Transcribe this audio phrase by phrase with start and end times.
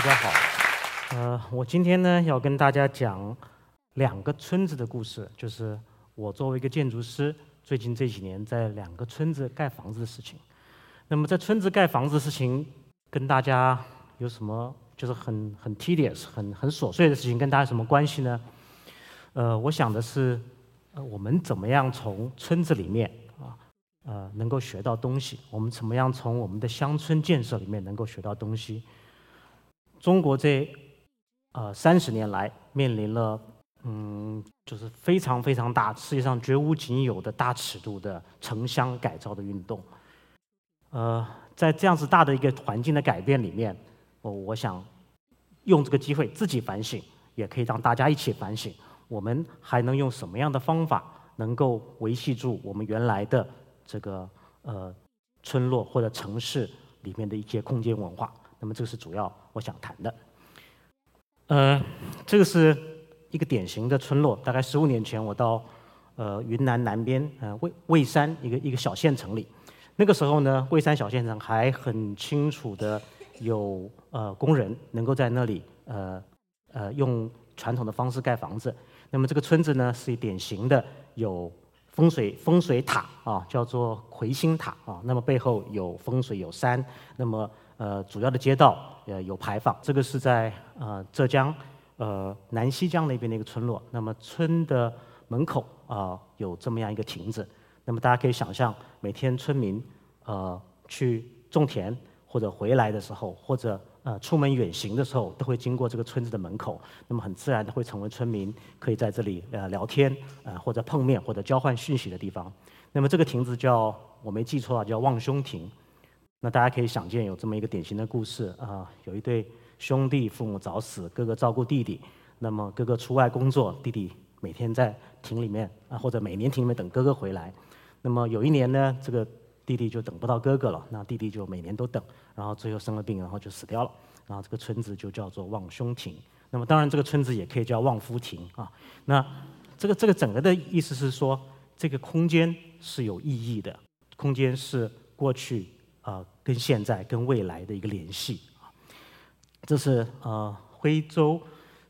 [0.00, 0.30] 大家好，
[1.14, 3.36] 呃，我今天呢要跟大家讲
[3.96, 5.78] 两个村子的故事，就是
[6.14, 10.38] 我作为一个建筑师，最近这几年在两个村子盖房子的事情。
[11.08, 12.64] 那么在村子盖房子的事情，
[13.10, 13.78] 跟大家
[14.16, 18.40] 有什么就是很很 tedious、很很琐碎的事情，跟大家什么关系呢？
[19.34, 20.40] 呃，我想的是，
[20.94, 23.52] 呃，我们怎么样从村子里面啊，
[24.06, 25.38] 呃，能够学到东西？
[25.50, 28.82] 我们怎么样从我们的乡村建设里面能够学到东西？
[30.00, 30.68] 中国这
[31.52, 33.40] 呃三十年来面临了
[33.84, 39.80] 嗯，就是非常非常大，世界上绝无仅有的大尺度的城乡改造的运动。
[40.90, 43.74] 呃，在这样子大的一个环境的改变里面，
[44.22, 44.84] 我我想
[45.64, 47.00] 用这个机会自己反省，
[47.34, 48.72] 也可以让大家一起反省。
[49.08, 51.04] 我们还能用什么样的方法
[51.36, 53.46] 能够维系住我们原来的
[53.84, 54.28] 这个
[54.62, 54.94] 呃
[55.42, 56.68] 村落或者城市
[57.02, 58.32] 里面的一些空间文化？
[58.60, 60.14] 那么这个是主要我想谈的。
[61.48, 61.82] 呃，
[62.24, 62.76] 这个是
[63.30, 64.38] 一个典型的村落。
[64.44, 65.64] 大概十五年前，我到
[66.14, 69.48] 呃云南南边呃蔚蔚山一个一个小县城里。
[69.96, 73.02] 那个时候呢，蔚山小县城还很清楚的
[73.40, 76.22] 有呃工人能够在那里呃
[76.72, 78.74] 呃用传统的方式盖房子。
[79.10, 81.50] 那么这个村子呢是典型的有
[81.88, 85.00] 风水风水塔啊，叫做魁星塔啊。
[85.02, 86.82] 那么背后有风水有山。
[87.16, 87.50] 那么
[87.80, 91.54] 呃，主要的街道呃有牌坊，这个是在呃浙江
[91.96, 93.82] 呃南溪江那边的一个村落。
[93.90, 94.92] 那么村的
[95.28, 97.48] 门口啊有这么样一个亭子。
[97.86, 99.82] 那么大家可以想象，每天村民
[100.26, 106.78] 呃去种田或者回来的时候，或者呃出门远行的时候，都会经过这个村子的门口。
[107.08, 112.52] 那么很自然的会成为村民可以在这里呃聊天呃或者碰面或者交换讯息的地方。
[112.92, 115.66] 那么这个亭子叫我没记错啊，叫望兄亭。
[116.40, 119.46] 那大家可以想见，有这么一个典型的故事啊，有一对
[119.78, 122.00] 兄弟，父母早死，哥哥照顾弟弟。
[122.38, 127.52] 那么哥哥出外工作，弟弟每天在亭里面啊，或者每年亭里面等哥哥回来。
[128.00, 129.26] 那么有一年呢，这个
[129.66, 132.02] 弟弟就等不到哥哥了，那弟弟就每年都等，
[132.34, 133.90] 然后最后生了病，然后就死掉了。
[134.26, 136.16] 然后这个村子就叫做望兄亭。
[136.48, 138.72] 那么当然，这个村子也可以叫望夫亭啊。
[139.04, 139.22] 那
[139.76, 141.38] 这个这个整个的意思是说，
[141.76, 143.78] 这个空间是有意义的，
[144.16, 145.68] 空间是过去。
[146.02, 148.72] 呃，跟现在、跟未来的一个联系啊，
[149.62, 151.40] 这是呃徽州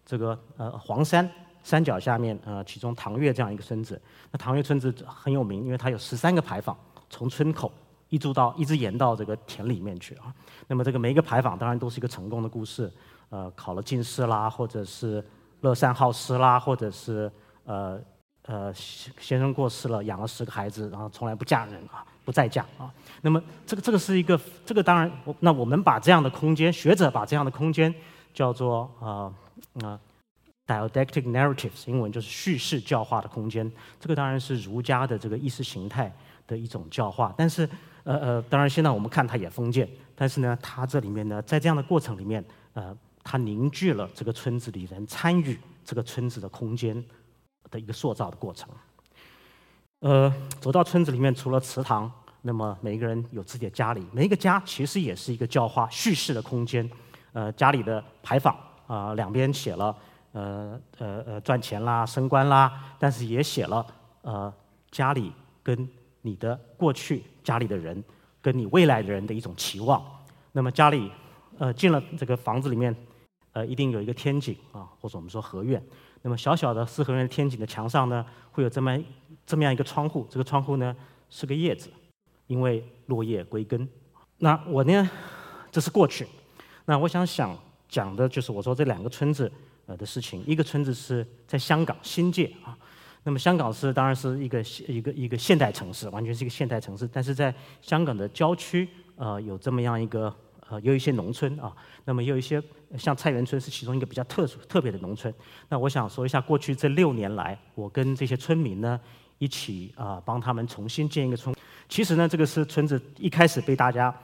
[0.04, 1.30] 这个呃黄山
[1.62, 4.00] 山脚下面呃，其中唐岳这样一个村子。
[4.32, 6.76] 那唐岳村子很有名，因为它有十三个牌坊，
[7.08, 7.70] 从村口
[8.08, 10.34] 一直到一直延到这个田里面去啊。
[10.66, 12.90] 那么这个每一个牌坊当然都是一个成功的故事，
[13.28, 15.24] 呃，考了进士啦，或者是
[15.60, 17.30] 乐善好施啦，或者是
[17.64, 18.00] 呃
[18.46, 22.04] 呃先生过世了，养了十个孩子，然后从来不嫁人啊。
[22.30, 22.86] 不再讲啊，
[23.22, 25.10] 那么这个这个是一个，这个当然，
[25.40, 27.92] 那我们把这样的空间，学者把这样的空间
[28.32, 29.34] 叫做啊
[29.84, 29.98] 啊
[30.64, 33.68] ，didactic narratives，英文就是叙事教化的空间。
[33.98, 36.14] 这个当然是儒家的这个意识形态
[36.46, 37.68] 的一种教化，但是
[38.04, 47.04] 呃呃，当然现在我们看它也封建，但是呢，它这里面呢，在这样的过程里面，呃，它凝聚了这个村子里人参与这个村子的空间
[47.72, 48.68] 的一个塑造的过程。
[49.98, 52.10] 呃，走到村子里面，除了祠堂，
[52.42, 56.88] 那么每一个人有自己的家里，每一个家其实也是一个教化叙事的空间。
[57.32, 58.56] 呃，家里的牌坊
[58.86, 59.94] 啊，两边写了
[60.32, 63.86] 呃呃呃赚钱啦、升官啦，但是也写了
[64.22, 64.52] 呃
[64.90, 65.88] 家里跟
[66.22, 68.02] 你的过去、家里的人
[68.40, 70.02] 跟你未来的人的一种期望。
[70.52, 71.10] 那么家里
[71.58, 72.94] 呃进了这个房子里面，
[73.52, 75.82] 呃一定有一个天井啊，或者我们说合院。
[76.22, 78.98] 那么小小的四合院天井的墙上呢，会有这么。
[79.46, 80.94] 这么样一个窗户，这个窗户呢
[81.28, 81.90] 是个叶子，
[82.50, 83.88] 因为落叶归根。
[84.38, 85.08] 那我呢，
[85.70, 86.26] 这是过去。
[86.84, 87.56] 那我想想
[87.88, 89.50] 讲的就是我说这两个村子
[89.86, 90.44] 呃的事情。
[90.44, 92.76] 一个村子是在香港新界啊，
[93.22, 97.08] 那么香港是当然是一个一个一个现代城市，完全是一个现代城市。
[97.12, 100.34] 但是在香港的郊区呃有这么样一个
[100.68, 101.72] 呃有一些农村啊，
[102.04, 102.60] 那么有一些
[102.98, 105.32] 像菜园村是其中一个比较特殊特别的农村。
[105.68, 108.98] 那我想说一下过去这六年来，我跟这些村民呢。
[109.42, 111.56] 一起啊，帮他们重新建一个村。
[111.90, 114.14] 其实呢，这个是村子一开始被大家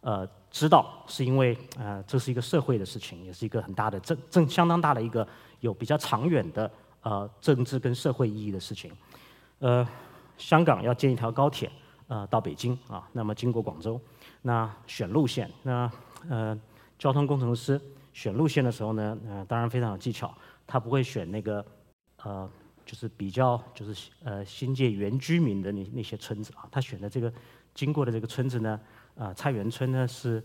[0.00, 5.26] 呃知道，是因为呃这是一个社会的事情，也是一个很大的政政相当大的一个
[5.58, 6.70] 有比较长远的
[7.02, 8.92] 呃政治跟社会意义的事情。
[9.58, 9.86] 呃，
[10.38, 11.68] 香港要建一条高铁
[12.06, 14.00] 呃到北京啊，那么经过广州，
[14.42, 15.90] 那选路线，那
[16.30, 16.56] 呃
[16.96, 17.80] 交通工程师
[18.12, 20.32] 选路线的时候呢，呃当然非常有技巧，
[20.64, 21.66] 他不会选那个
[22.22, 22.48] 呃。
[22.86, 27.30] 就是比较就是呃新界原居民的那那些村子啊，他选的这个
[27.74, 28.80] 经过的这个村子呢，
[29.16, 30.42] 啊菜园村呢是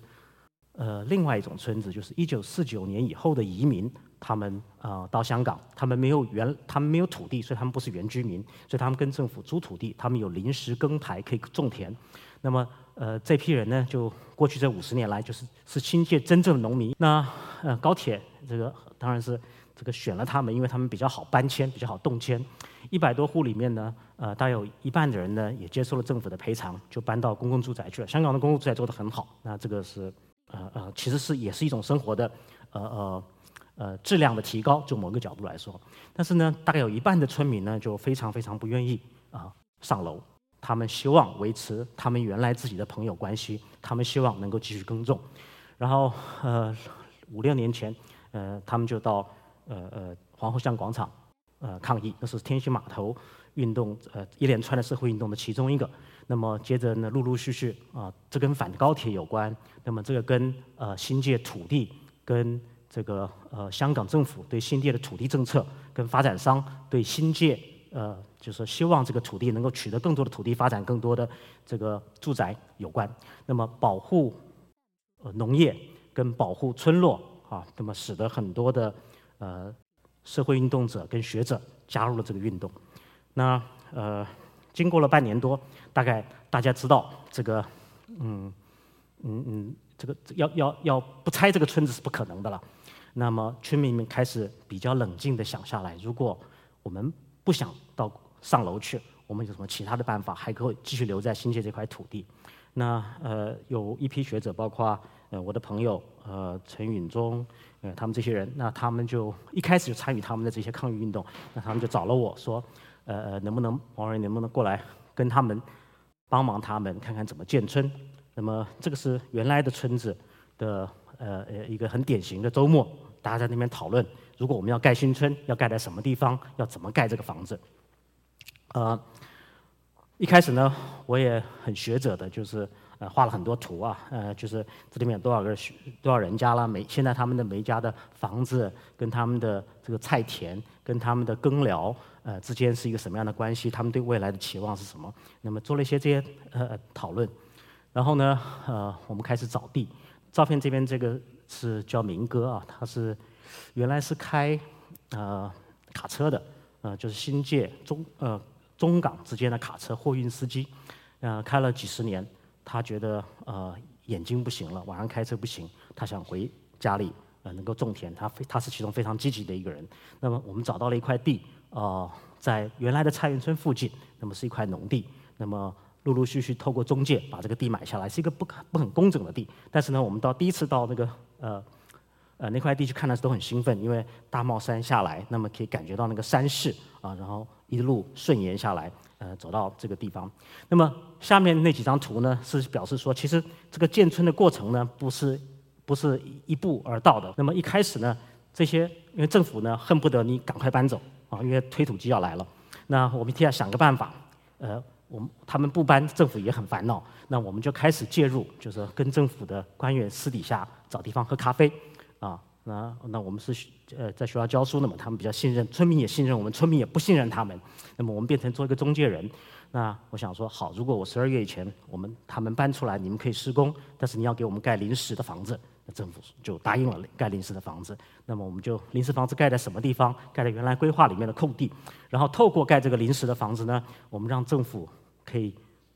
[0.74, 3.90] 呃另外一种村子，就是一九四九年以后的移民，
[4.20, 11.96] 他们呃到香港，他们没有原他们没有土地，所以他们不是原居民，所以他们跟政府租土地，他们有临时耕台可以种田。
[12.42, 16.96] 那么呃这批人呢，就过去这五十年来，就是是新界真正的农民。
[16.98, 17.24] 那
[17.62, 19.40] 呃高铁这个当然是。
[19.76, 22.44] 这个选了他们，因为他们比较好搬迁，比较好动迁。
[22.90, 28.08] 一百多户里面呢，呃，大概有一半的人呢也接受了政府的赔偿，就搬到公共住宅去了。
[28.08, 30.14] 香港的公共住宅做得很好，那这个是
[30.52, 32.30] 呃呃，其实是也是一种生活的
[32.72, 33.24] 呃呃
[33.76, 35.80] 呃质量的提高，就某个角度来说。
[36.14, 39.52] 但是呢，大概有一半的村民呢就非常非常不愿意啊
[39.82, 40.20] 上楼，
[40.60, 45.20] 他们希望维持他们原来自己的朋友关系，他们希望能够继续耕种。
[45.78, 46.76] 然后呃
[47.32, 47.96] 五六年前，
[48.32, 49.28] 呃他们就到。
[49.72, 51.10] 呃呃，皇后像广场，
[51.60, 53.16] 呃抗议，那是天星码头
[53.54, 55.90] 运动，呃一连串的社会运动的其中一个。
[56.28, 59.56] 那么接着呢，陆陆续续啊，这跟反高铁有关。
[59.86, 61.90] 那么这个跟呃新界土地，
[62.26, 62.60] 跟
[62.90, 67.58] 这个呃香港政府对新界的土地政策，跟发展商对新界
[67.92, 71.28] 呃就是希望这个土地能够取得更多的土地，发展更多的
[71.66, 73.10] 这个住宅有关。
[73.46, 74.34] 那么保护
[75.24, 75.74] 呃农业
[76.14, 78.94] 跟保护村落啊，那么使得很多的。
[79.42, 79.74] 呃，
[80.24, 82.70] 社会运动者跟学者加入了这个运动。
[83.34, 83.60] 那
[83.92, 84.26] 呃，
[84.72, 85.60] 经过了半年多，
[85.92, 87.66] 大概大家知道这个，
[88.20, 88.54] 嗯
[89.24, 92.62] 嗯嗯，这个要要要不拆这个村子是不可能的了。
[93.16, 96.40] 那么村民们开始比较冷静的想下来，如果
[96.84, 97.12] 我们
[97.44, 98.12] 不想到
[98.44, 102.24] 上楼去，我们有什么其他的办法，还可以继续留在新界这块土地？
[102.76, 105.00] 那呃，有一批学者，包括
[105.32, 107.44] 呃我的朋友呃陈允中。
[107.81, 112.63] 呃，他们这些人，那他们就一开始就参与他们的这些抗议运动，那他们就找了我说，
[113.06, 114.80] 呃呃，能不能王仁能不能过来
[115.16, 115.60] 跟他们
[116.30, 117.92] 帮忙他们看看怎么建村？
[118.36, 120.16] 那么这个是原来的村子
[120.60, 120.88] 的
[121.18, 122.88] 呃呃一个很典型的周末，
[123.19, 124.06] 大家在那边讨论，
[124.38, 127.60] 如果我们要盖新村，要盖在什么地方，要怎么盖这个房子？
[128.75, 129.00] 呃，
[130.18, 130.72] 一开始呢，
[131.07, 132.69] 我也很学者的，就是。
[133.01, 135.57] 呃，画了很多图啊，呃，就是这里面有多少个
[136.03, 143.71] 多少人家了，每现在他们的每家的房子跟他们的这个菜田跟他们的耕寮呃之间是一个什么样的关系？
[143.71, 145.12] 他们对未来的期望是什么？
[145.42, 147.27] 那么做了一些这些呃讨论，
[147.92, 149.89] 然后呢，呃，我们开始找地。
[150.31, 153.18] 照片这边这个是叫明哥啊，他是
[153.74, 154.59] 原来是开
[155.09, 155.51] 呃
[155.92, 156.39] 卡车的，
[156.83, 158.39] 呃，就是新界中呃
[158.77, 160.68] 中港之间的卡车货运司机，
[161.21, 162.24] 呃，开了几十年。
[162.72, 163.76] 他觉得呃
[164.06, 167.12] 眼睛不行了，晚上开车不行，他想回家里
[167.44, 169.86] 呃能够种田，他非他是其中非常积极的一个人。
[170.22, 171.42] 那么我们找到了一块地，
[171.72, 172.10] 呃
[172.40, 173.92] 在原来的菜园村附近，
[174.22, 175.06] 那么是一块农地。
[175.36, 179.46] 那么陆陆续续透过中介把这个地买下来，是一个不不很工整的地。
[179.70, 181.10] 但是呢，我们到第一次到那个
[181.42, 181.64] 呃
[182.38, 188.92] 呃那块地去看的时候都很兴奋，因为大帽山下来，那么可以感觉到那个山势啊，然后一路顺延下来。
[189.24, 190.28] 呃，走到这个地方，
[190.68, 195.40] 那么下面那几张图呢，是表示说，其实这个建村的过程呢，不是
[195.86, 197.32] 不是一步而到的。
[197.38, 198.18] 那么一开始呢，
[198.51, 201.00] 这些因为政府呢恨不得你赶快搬走
[201.30, 202.48] 啊，因为推土机要来了。
[202.88, 204.12] 那我们替他想个办法，
[204.58, 207.04] 呃，我们他们不搬，政府也很烦恼。
[207.28, 211.72] 那我们就开始介入，就是跟政府的官员私底下找地方喝咖啡，
[212.20, 212.42] 啊。
[212.63, 217.60] 那那我们是呃在学校教书的嘛，他们比较信任，村民也信任我们，村民也不信任他们。
[217.96, 219.30] 那么我们变成做一个中介人。
[219.74, 225.60] 那我想说，好，如果我十二月以前我们他们搬出来，你们可以施工，但是你要给我们盖临时的房子。
[225.86, 227.98] 那政府就答应了盖临时的房子。
[228.25, 230.13] 那么我们就临时房子盖在什么地方？
[230.34, 231.72] 盖在原来规划里面的空地。
[232.10, 234.88] 然后透过盖这个临时的房子呢，我们让政府
[235.25, 235.56] 可以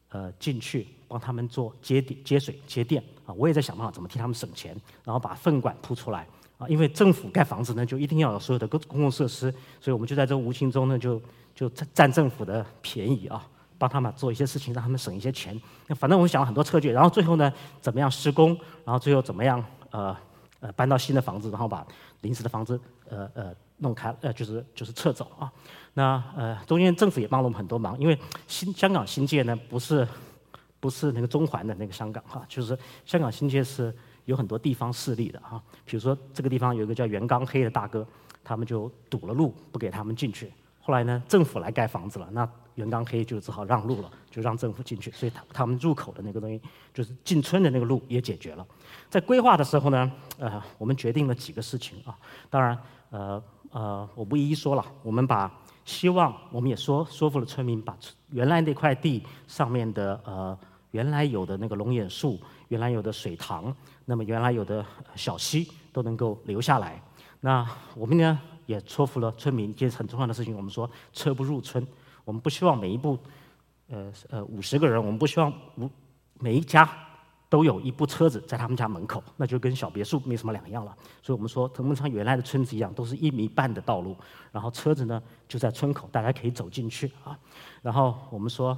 [0.10, 3.34] 呃进去帮他们做接电、接水、接电啊。
[3.34, 6.26] 我也在想办法怎么替他们省钱，然后把粪管铺出来。
[6.58, 11.22] 啊，因为政府盖房子呢，就一定要有所有的公公共设施，所以我们就在这无形中呢，就
[11.54, 13.46] 就占政府的便宜啊，
[13.78, 15.60] 帮他们做一些事情，让他们省一些钱。
[15.88, 20.16] 那反正我们想了很多策略，然后最后呢，怎么样施工，然后最后怎么样呃
[20.62, 21.86] 呃搬到新的房子，然后把
[22.22, 25.52] 临时的房子呃呃弄开呃就是就是撤走啊。
[25.94, 30.08] 那呃中间政府也帮了我们很多忙，因为新香港新界呢不是
[30.80, 33.94] 不是那个中环的那个香港哈，就是香港新界是。
[34.26, 38.06] 有很多地方势力的哈，比如说这个地方有一个叫袁刚黑的大哥，
[38.44, 40.52] 他们就堵了路，不给他们进去。
[40.82, 45.10] 后来呢，政府来盖房子了，那袁刚黑就只好让路了，就让政府进去。
[45.12, 46.62] 所以他他们入口的那个东西，
[46.94, 48.66] 就是进村的那个路也解决了。
[49.10, 52.16] 在规划的时候呢，呃，我们决定了几个事情啊。
[52.50, 52.78] 当然，
[53.10, 54.86] 呃呃，我不一一说了。
[55.02, 55.52] 我们把
[55.86, 57.98] 希望，我们也说说服了村民，把
[58.30, 60.58] 原来那块地上面的呃。
[60.92, 63.74] 原来有的那个龙眼树、原来有的水塘，
[64.06, 67.02] 那么原来有的小溪都能够留下来。
[67.42, 71.86] 那我们呢也说服了村民一件很重要的事情，我们说车不入村，
[72.24, 73.18] 我们不希望每一步，
[73.90, 75.90] 呃呃五十个人，我们不希望五
[76.40, 76.90] 每一家
[77.48, 80.98] 都有一部车子在他们家门口，那就跟小别墅没什么两样了。
[81.22, 84.16] 所以我们说，藤本昌原来的村子一样，都是一米半的道路，
[84.52, 87.38] 然后车子呢就在村口，大家可以走进去啊。
[87.84, 88.76] 然后我们说，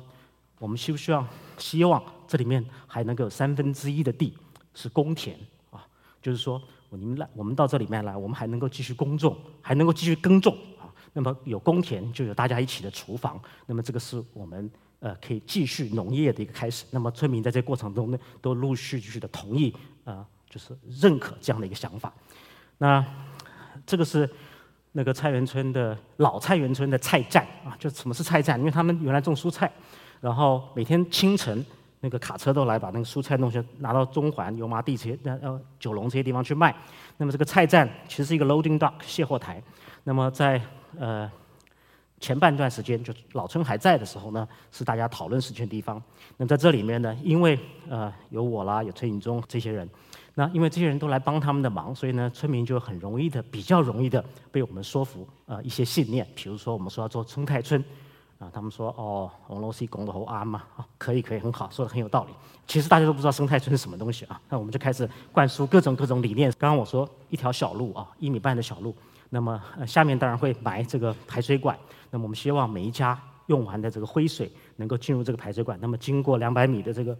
[0.59, 1.25] 我们希不希望
[1.57, 4.37] 希望这里面还能够有三分之一的地
[4.73, 5.37] 是公田
[5.71, 5.85] 啊，
[6.21, 6.61] 就是说。
[6.91, 10.87] 你们来，我们到这里面来，我们还能够继续耕种，还能够继续耕种啊。
[11.11, 13.37] 那么有公田，就有大家一起的厨房。
[13.65, 16.85] 那么这个是我们呃可以继续农业的一个开始。
[16.91, 22.13] 那么村民在这过程中呢，都陆续续的同意啊，就是认可这样的一个想法。
[22.77, 23.05] 那
[23.85, 24.27] 这个是
[24.93, 28.57] 那个菜园村的老菜园村的菜站啊，就什么是菜站？
[28.57, 29.69] 因为他们原来种蔬菜，
[30.21, 31.65] 然后每天清晨。
[31.99, 36.75] 那个卡车都来把那个蔬菜弄些拿到中环、油麻地这些、呃九龙这些地方去卖。
[37.17, 39.61] 那么这个菜站其实是一个 loading dock 卸货台。
[40.03, 40.61] 那么在
[40.99, 41.29] 呃
[42.19, 46.01] 前半段时间，就老村还在的时候呢，是大家讨论事情的地方。
[46.37, 49.89] 那么在这里面呢，因为呃有我啦，有崔颖忠这些人，
[50.35, 56.27] 那因为这些人都来帮他们的忙，所以呢，村民就很容易的、比较容易的被我们说服呃一些信念。
[56.35, 57.83] 比如说，我们说要做生态村。
[58.39, 62.31] 啊，他们说哦，俄罗斯拱的好安嘛，啊，可以可以很好，说的很有道理。
[62.67, 66.51] 其实大家都不知道生态村是什么东西啊，那我们就开始灌输各种各种理念。
[66.59, 68.95] 刚刚我说一条小路啊，一米半的小路，
[69.29, 71.77] 那么下面当然会埋这个排水管。
[72.11, 77.17] 那么我们希望每一家用完的这个灰水能够进入这个排水管，那么经过两百米的这个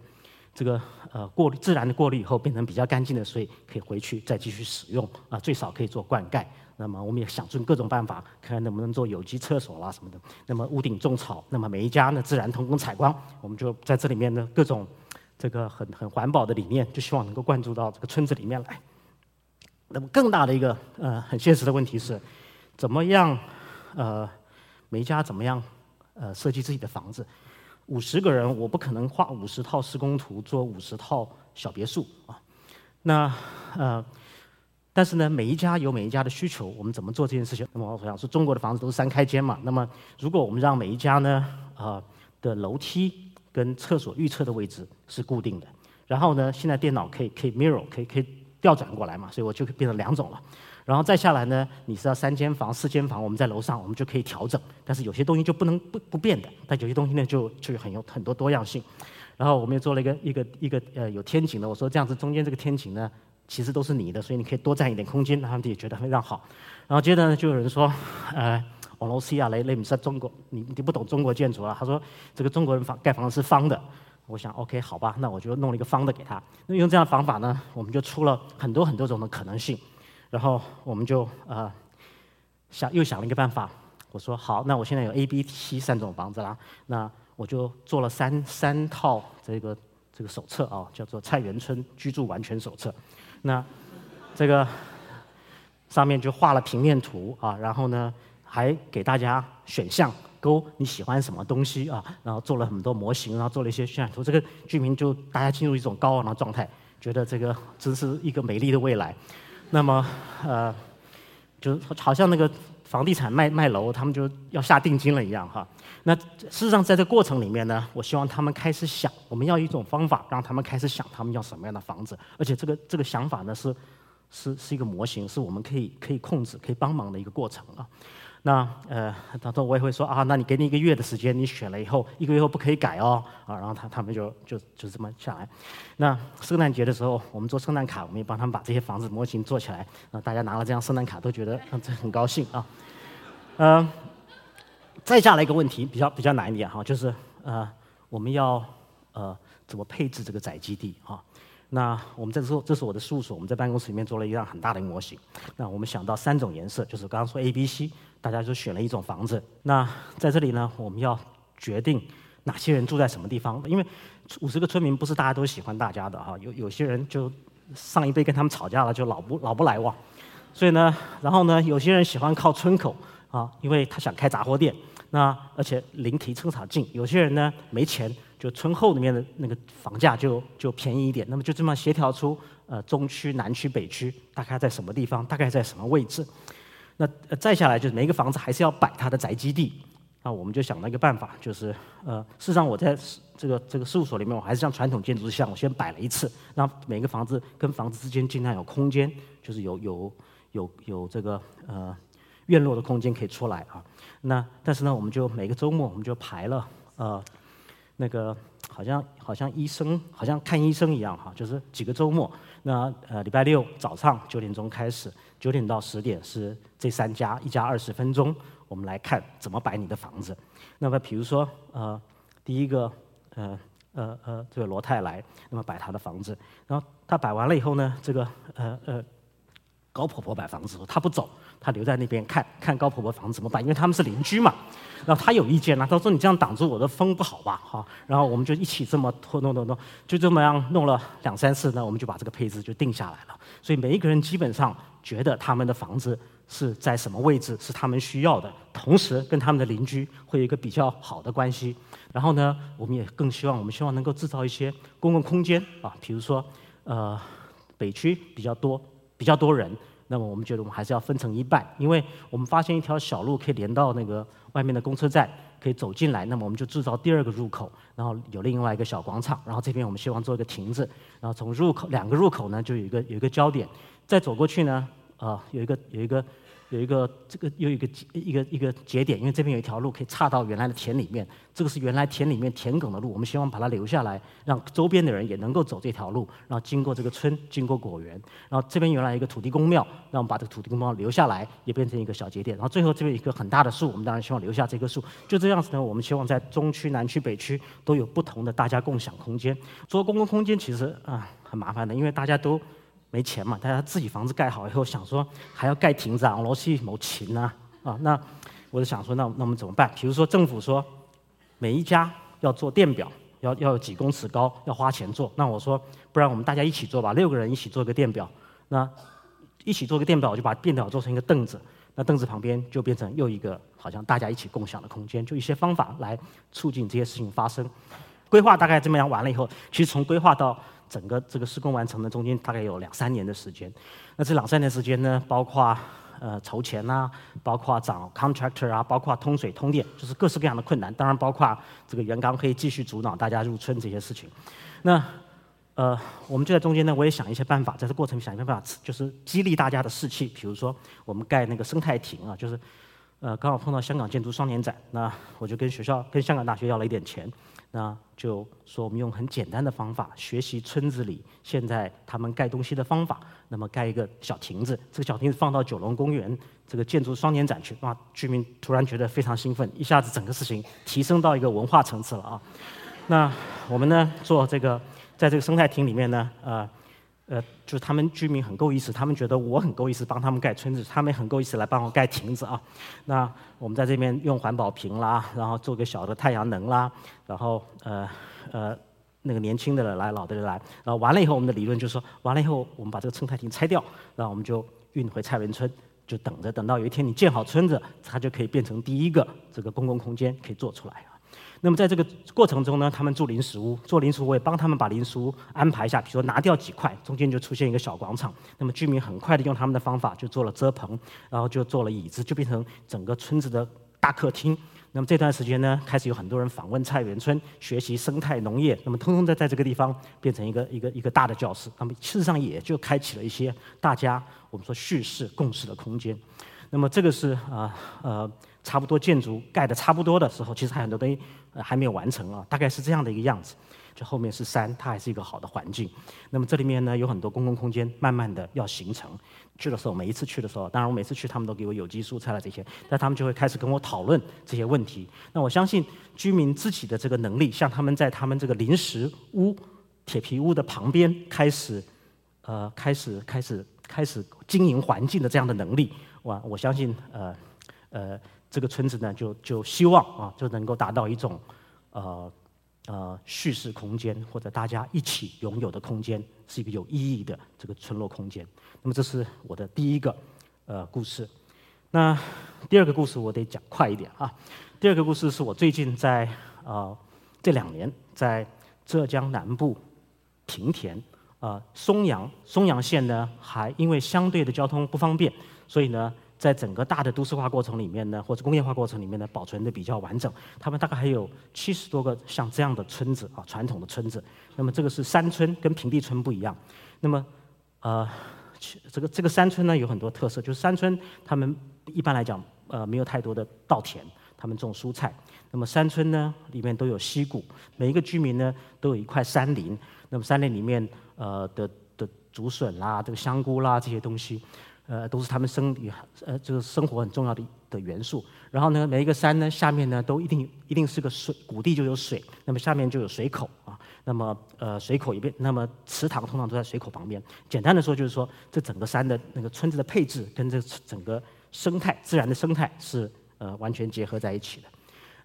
[0.54, 6.44] 这个呃过滤自然的过滤以后，变成比较干净的水，可以回去再继续使用啊，最少可以做灌溉。
[6.80, 10.20] 那么我们也想尽各种办法，看看能不能做有机厕所啦什么的。
[10.46, 14.86] 那么屋顶种草，那么每一家呢自然通风采光，我们就在这里面呢各种
[15.36, 18.80] 这个很很环保的理念，就希望能够灌注到这个村子里面来。
[19.88, 22.20] 那么更大的一个呃很现实的问题是，
[22.76, 23.36] 怎么样
[23.96, 24.30] 呃
[24.88, 25.60] 每一家怎么样
[26.14, 27.26] 呃设计自己的房子？
[27.86, 32.40] 五十个人，我不可能画五十套施工图做五十套小别墅啊。
[33.02, 33.34] 那
[33.76, 34.04] 呃。
[34.98, 37.64] 但是呢，每一家有每一家的需求，我们怎么做这件事情？
[37.72, 39.56] 那么我想说，中国的房子都是三开间嘛。
[39.62, 39.88] 那么
[40.18, 42.02] 如果我们让每一家呢，啊
[42.42, 45.68] 的楼梯跟厕所预测的位置是固定的，
[46.08, 48.26] 然后呢，现在电脑可以可以 mirror 可以可以
[48.60, 50.42] 调转过来嘛，所以我就变成两种了。
[50.84, 54.60] 然后再下来呢，你是要三间房、四间房，我们在楼上我们就可以调整。
[54.84, 58.82] 但是有些东西就不能不不变的，但有些东西呢就就很有很多多样性。
[59.36, 63.08] 然后我们又做了一个一个一个呃有天井的，我说这样子中间这个天井呢。
[63.48, 66.44] 其实都是你的，所以你可以多占一点空间，他们也觉得非常好。
[66.86, 67.92] 然后接着呢，就有人说，
[68.34, 68.62] 呃，
[68.98, 71.74] 网络西啊，雷雷姆是中国，你你不懂中国建筑啊？
[71.76, 72.00] 他说
[72.34, 73.80] 这个中国人房盖房子是方的。
[74.26, 76.42] 我想，OK，好吧，那我就弄了一个方的给他。
[76.66, 79.78] 那用这样的方法呢，我们就出了很多很多种的可能性。
[80.28, 81.72] 然后我们就呃
[82.68, 83.70] 想又想了一个办法，
[84.12, 89.74] 我说好，那我现在有 A、B、C 三种房子啦，那我就做了三三套这个
[90.12, 92.90] 这个手册啊，叫做《菜园村居住完全手册》。
[93.42, 93.64] 那
[94.34, 94.66] 这个
[95.88, 98.12] 上面就画了平面图啊，然后呢
[98.44, 104.22] 还给大家选项勾你喜欢什么东西啊，然后做了很多模型，然后做了一些渲染图。
[104.22, 106.68] 这个居民就大家进入一种高昂的状态，
[107.00, 109.14] 觉得这个真是一个美丽的未来。
[109.70, 110.06] 那么
[110.44, 110.74] 呃，
[111.60, 112.50] 就好像那个
[112.88, 115.66] 房地产卖卖楼，他们就要下定金了一样哈。
[116.04, 123.76] 那事实上，在这过程里面呢，我希望他们开始想，我们要一种方法，让他们开始想他们要什么样的房子，而且这个这个想法呢，是
[124.30, 127.86] 是是一个模型，是我们可以可以控制、可以帮忙的一个过程啊。
[128.42, 133.56] 那呃，当中我也会说啊，那你给你一个月的时间，你选了以后，一个月后不可以改哦啊。
[133.56, 135.48] 然后他他们就就就这么下来。
[135.96, 139.86] 那圣诞节的时候，我们做圣诞卡，我们也帮他们把这些房子模型做起来。
[140.10, 142.66] 那，大家拿了这样圣诞卡都觉得啊，这很高兴啊，
[143.58, 143.88] 嗯。
[145.04, 147.66] 再下来一个问题，比较比较难一点哈，就是呃，
[148.10, 148.62] 我们要
[149.12, 149.34] 呃
[149.66, 151.22] 怎么配置这个宅基地哈？
[151.70, 155.18] 那我们这时候，这是我的事务所，我们在办公室里面做了一张很大的模型。
[155.56, 159.42] 那我们想到三种颜色，就是刚刚说 A、B、C，大家就选了一种房子。
[159.62, 161.18] 那在这里呢，我们要
[161.56, 162.02] 决定
[162.44, 163.86] 哪些人住在什么地方，因为
[164.40, 167.30] 五十个村民不是大家都喜欢大家的哈，有有些人就
[167.74, 169.94] 上一辈跟他们吵架了，就老不老不来往。
[170.52, 172.96] 所以呢，然后呢，有些人喜欢靠村口
[173.30, 174.74] 啊，因为他想开杂货店。
[175.10, 181.26] 那而且临提车场近，有些人呢没钱，就村后里面的那个房价就就便宜一点。
[181.30, 186.26] 那么就这么协调出，呃，中区、南区、北区大概在什么地方，大概在什么位置？
[186.98, 189.72] 那再下来就是每一个房子还是要摆它的宅基地，
[190.24, 191.74] 那我们就想了一个办法，就是
[192.04, 192.98] 呃，事实上我在
[193.36, 200.12] 这个这个事务所里面，我还是像传统建筑师像我先摆了一次，让每个房子跟房子之间尽量有空间，就是有有
[200.52, 201.96] 有有这个呃
[202.46, 203.80] 院落的空间可以出来啊。
[204.22, 207.22] 那但是呢，我们就每个周末我们就排了呃
[207.96, 208.36] 那个
[208.68, 212.28] 好像好像医生好像看医生一样哈，就是几个周末。
[212.64, 218.34] 那呃礼拜六早上九点钟开始，九点到十点是这三家，一家二十分钟。
[218.66, 220.36] 我们来看怎么摆你的房子。
[220.78, 222.00] 那么，比如说，呃，
[222.44, 222.92] 第一个，
[223.34, 223.58] 呃，
[223.92, 226.36] 呃，呃，这个罗太来，那么摆他的房子。
[226.66, 229.04] 然后他摆完了以后呢，这个，呃，呃，
[229.90, 234.54] 高婆婆摆房子，她不走，他留在那边看看高婆婆房子怎么办，因为他们是邻居嘛。
[235.06, 237.84] 然后他有意见了，他说：“你这样挡住我的风不好吧？”哈。
[238.06, 243.38] 然后我们就一起这么拖弄弄弄，就这么样弄了两三次呢，我们就把这个配置就定下来了。
[243.62, 246.18] 所以每一个人基本上觉得他们的房子。
[246.50, 251.76] 是在什么位置是他们需要的，同时跟他们的邻居会有一个比较好的关系。
[252.10, 256.42] 然后呢，我们也更希望，我们希望能够制造一些公共空间啊，比如说，
[256.84, 257.20] 呃，
[257.76, 258.80] 北区比较多，
[259.18, 259.70] 比较多人，
[260.08, 270.88] 那么我们觉得我们还是要分成一半，因为我们发现一条小路可以连到那个外面的公车站，可以走进来，那么我们就制造第二个入口，然后有另外一个小广场，然后这边我们希望做一个亭子，
[271.20, 273.68] 然后从入口两个入口呢就有一个有一个焦点，
[274.06, 274.88] 再走过去呢。
[275.18, 276.24] 呃，有一个有一个
[276.70, 288.20] 有一个这个又一个一个一个节点，因为这边有一条路可以岔到原来的田里面，这个是原来田里面田埂的路，我们希望把它留下来，让周边的人也能够走这条路，然后经过这个村，经过果园，
[288.50, 299.56] 然后这边原来一个土地公庙，让我们把这个土地公庙留下来，也变成一个小节点，然后最后这边一棵很大的树，我们当然希望留下这棵树，就这样子呢，我们希望在中区、南区、北区都有不同的大家共享空间。
[299.86, 302.60] 做公共空间其实啊很麻烦的，因为大家都。
[303.10, 307.50] 没钱嘛，大家自己房子盖好以后，想说还要盖亭子啊，罗西某钱呐，
[307.82, 308.20] 啊，那
[308.70, 309.90] 我就想说，那那我们怎么办？
[309.96, 310.84] 比如说政府说
[311.58, 315.32] 每一家要做电表，要要有几公尺高，要花钱做。
[315.36, 315.80] 那我说，
[316.12, 318.28] 不然我们大家一起做吧，六个人一起做个电表。
[318.68, 318.88] 那
[319.64, 321.58] 一起做个电表，我就把电表做成一个凳子，
[321.94, 325.24] 那凳子旁边就变成又一个好像大家一起共享的空间。
[325.24, 326.18] 就一些方法来
[326.52, 327.68] 促进这些事情发生。
[328.28, 333.72] 规划大概这么样完了以后，其实从规划到整个这个施工完成的中间大概有两三年的时间，
[334.16, 335.76] 那这两三年时间呢，包括
[336.20, 337.10] 呃筹钱呐，
[337.42, 340.92] 包括找 contractor 啊，包括通水通电，就是各式各样的困难。
[340.94, 344.28] 当然包括这个原钢可以继续阻挠大家入村这些事情。
[344.82, 345.02] 那
[345.74, 345.96] 呃，
[346.26, 350.26] 我们就在中间呢，我也想一些办法，在这过程想一些办法，就是激励大家的士气。
[350.26, 350.74] 比如说
[351.04, 352.58] 我们盖那个生态亭啊，就是
[353.20, 357.30] 呃刚好碰到香港建筑双年展，那我就跟学校跟香港大学要了一点钱。
[357.70, 372.42] 那就说我们用很简单的方法学习村子里现在他们盖东西的方法，那么盖一个小亭子，这个小亭子放到九龙公园这个建筑双年展去，哇，居民突然觉得非常兴奋，一下子整个事情提升到一个文化层次了啊。
[373.06, 373.32] 那
[373.68, 374.80] 我们呢做这个，
[375.16, 376.68] 在这个生态亭里面呢，呃。
[377.28, 382.58] 呃，就是他们居民很够意思，他们觉得我很够意思帮他们盖村子，他们很够意思来帮我盖亭子啊。
[383.04, 386.90] 那我们在这边用环保瓶啦，然后做个小的太阳能啦，
[387.26, 388.08] 然后呃
[388.50, 388.78] 呃
[389.20, 393.84] 那个年轻的人来，老的人来，然后完了以后，我们的理论就是说，完了以后我们把这个生态亭拆掉，
[394.16, 394.64] 然后我们就
[394.94, 395.70] 运回菜园村，
[396.06, 401.04] 就等着等到有一天你建好村子，它就可以变成第一个这个公共空间可以做出来。
[401.60, 408.32] 那么在这个过程中呢，他们住临时屋，做临时屋，我也帮他们把临时屋安排一下，比如说拿掉几块，中间就出现一个小广场。
[408.58, 413.68] 那么居民很快的用他们的方法就做了遮棚，然后就做了椅子，就变成整个村子的
[413.98, 414.56] 大客厅。
[414.92, 421.68] 那么这段时间呢，开始有很多人访问菜园村，学习生态农业，那么通通在在这个地方变成一个一个一个大的教室。
[421.78, 426.16] 那么事实上也就开启了一些大家我们说叙事共识的空间。
[426.70, 428.30] 那么这个是啊呃。
[428.64, 431.18] 差不多建筑盖的差不多的时候，其实还有很多东西
[431.54, 433.54] 还没有完成啊，大概是这样的一个样子。
[433.94, 435.90] 就后面是山，它还是一个好的环境。
[436.30, 439.10] 那么这里面呢有很多公共空间，慢慢的要形成。
[439.58, 445.08] 去的时候，每一次去的时候，当然我每次去他们都给我有机蔬菜了这些，那他们就会开始跟我讨论这些问题。
[445.32, 445.84] 那我相信
[446.14, 449.56] 居民自己的这个能力，像他们在他们这个临时屋、
[450.06, 451.82] 铁皮屋的旁边开始，
[452.42, 457.34] 呃，开始开始开始经营环境的这样的能力，我我相信呃
[457.90, 458.20] 呃。
[458.50, 461.38] 这个村子呢，就就希望啊，就能够达到一种，
[461.90, 462.32] 呃
[462.86, 468.46] 呃叙事空间或者大家一起拥有的空间，是一个有意义的这个村落空间。
[468.82, 470.16] 那么这是我的第一个
[470.64, 471.28] 呃故事。
[471.90, 472.18] 那
[472.70, 474.32] 第二个故事我得讲快一点啊。
[474.80, 476.26] 第二个故事是我最近在
[476.64, 476.96] 呃
[477.42, 478.46] 这两年在
[478.86, 479.76] 浙江南部
[480.46, 481.02] 平田
[481.38, 485.30] 啊松阳松阳县呢，还因为相对的交通不方便，
[485.66, 486.14] 所以呢。
[486.38, 490.32] 在整个大的都市化过程里面呢，或者工业化过程里面呢，保存的比较完整。
[490.60, 494.22] 他们大概还有七十多个像这样的村子啊，传统的村子。
[494.54, 496.56] 那么这个是山村，跟平地村不一样。
[497.00, 497.26] 那么，
[497.80, 498.08] 呃，
[498.90, 501.54] 这个这个山村呢有很多特色，就是山村他们
[501.86, 504.04] 一般来讲呃没有太多的稻田，
[504.36, 505.12] 他们种蔬菜。
[505.50, 507.44] 那么山村呢里面都有溪谷，
[507.76, 509.76] 每一个居民呢都有一块山林。
[510.08, 514.40] 那么山林里面呃的的竹笋啦、这个香菇啦这些东西。
[514.88, 515.92] 呃，都是他们生理
[516.24, 518.24] 呃，就是生活很重要的的元素。
[518.50, 523.78] 然后呢，每一个山呢，下面呢，都一定一定是个水，谷地就有水，那么下面就有水口啊。
[524.04, 527.22] 那么呃，水口一边，那么池塘通常都在水口旁边。
[527.50, 531.22] 简单的说，就是说这整个山的那个村子的配置跟这整个
[531.52, 534.68] 生态自然的生态是呃完全结合在一起的。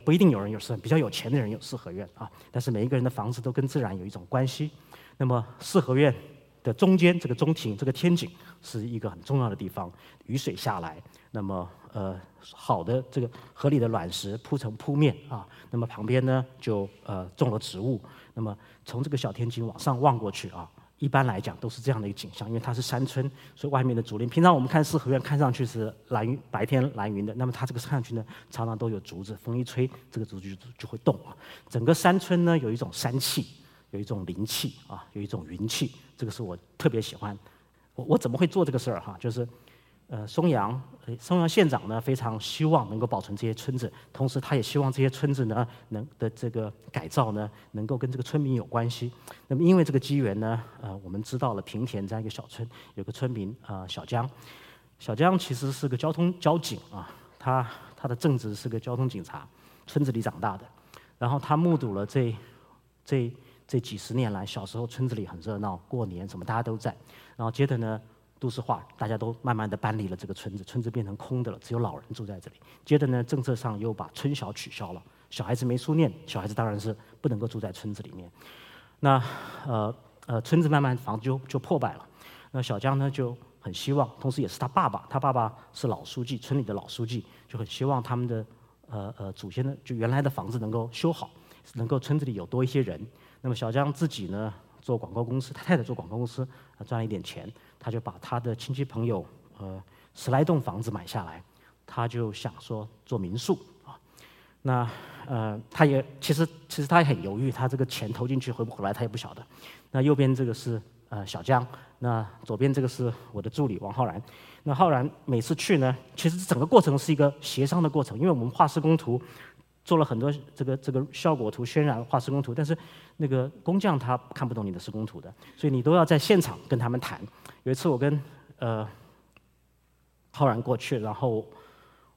[0.04, 4.70] 不一定有人有四，比较有钱的人有四合院啊，但是每一个人的房子都跟自然有一种关系。
[5.18, 6.14] 那么四合院。
[6.64, 9.92] 的中间这个中庭这个天井是一个很重要的地方，
[10.26, 18.02] 雨水下来，那么呃好的这个合理的卵石铺成铺面啊，那么旁边呢就呃种了植物，
[18.34, 31.36] 那么从这个小天井往上望过去啊，一般来讲都是这样的一个景象，因为它是山村，所以外面的竹林，平常我们看四合院看上去是蓝云白天蓝云的，那么它这个看上去呢常常都有竹子，风一吹这个竹子就就会动啊，
[31.68, 33.48] 整个山村呢有一种山气。
[33.94, 37.38] 有一种灵气啊，有一种云气，这个是我特别喜欢。
[37.94, 39.16] 我我怎么会做这个事儿哈？
[39.20, 39.48] 就是，
[40.08, 40.82] 呃，松阳，
[41.20, 49.12] 松阳县长呢非常希望能够保存这些村子，同时他也希望这些村子呢能的这个改造呢能够跟这个村民有关系。
[49.48, 54.28] 那么因为这个机缘呢，呃，我们知道了平田这样一个小村有个村民啊小江，
[54.98, 59.48] 小江其实是个交通交警啊，他他的正职是个交通警察，
[59.86, 60.66] 村子里长大的，
[61.20, 62.36] 然后他目睹了这
[63.06, 63.32] 这。
[63.68, 66.96] 这几十年来，小时候村子里很热闹，过年什么大家都在。
[67.36, 68.00] 然后接着呢，
[68.40, 72.58] 都市化，大家都慢慢的搬离了这个村子，村子变成空的了，只有老人住在这里。
[72.86, 78.30] 接着呢，政策上又把村小取消了，小孩子没书念，小孩子当然是不能够住在村子里面。
[79.00, 79.22] 那
[79.66, 79.96] 呃
[80.28, 82.08] 呃，村子慢慢房子就就破败了。
[82.52, 88.46] 那小江呢就很希望，同时也是他爸爸，他爸爸是老书记，村里的老书记，就很希望他们的
[88.90, 91.32] 呃呃祖先的就原来的房子能够修好，
[91.74, 93.06] 能够村子里有多一些人。
[93.46, 96.48] 那么小江自己呢做广告公司，他太太做广告公司，
[96.88, 99.26] 赚了一点钱，他就把他的亲戚朋友
[99.60, 101.44] 呃十来栋房子买下来，
[101.86, 104.00] 他就想说做民宿啊。
[104.62, 104.90] 那
[105.28, 109.46] 呃他也其实其实他也很犹豫，他这个钱投进去回不回来他也不晓得。
[109.92, 111.68] 那右边这个是呃小江，
[112.00, 114.22] 那左边这个是我的助理王浩然。
[114.64, 119.22] 那浩然每次去呢，其实整个过程是一个协商的过程，因为我们画施工图。
[119.86, 122.78] 做了很多这个这个效果图、渲染画施工图，但是
[123.18, 127.22] 那个工匠他看不懂你的施工图的，所以你都要在现场跟他们谈。
[127.64, 128.22] 有一次我跟
[128.60, 128.88] 呃
[130.32, 131.46] 浩然过去，然后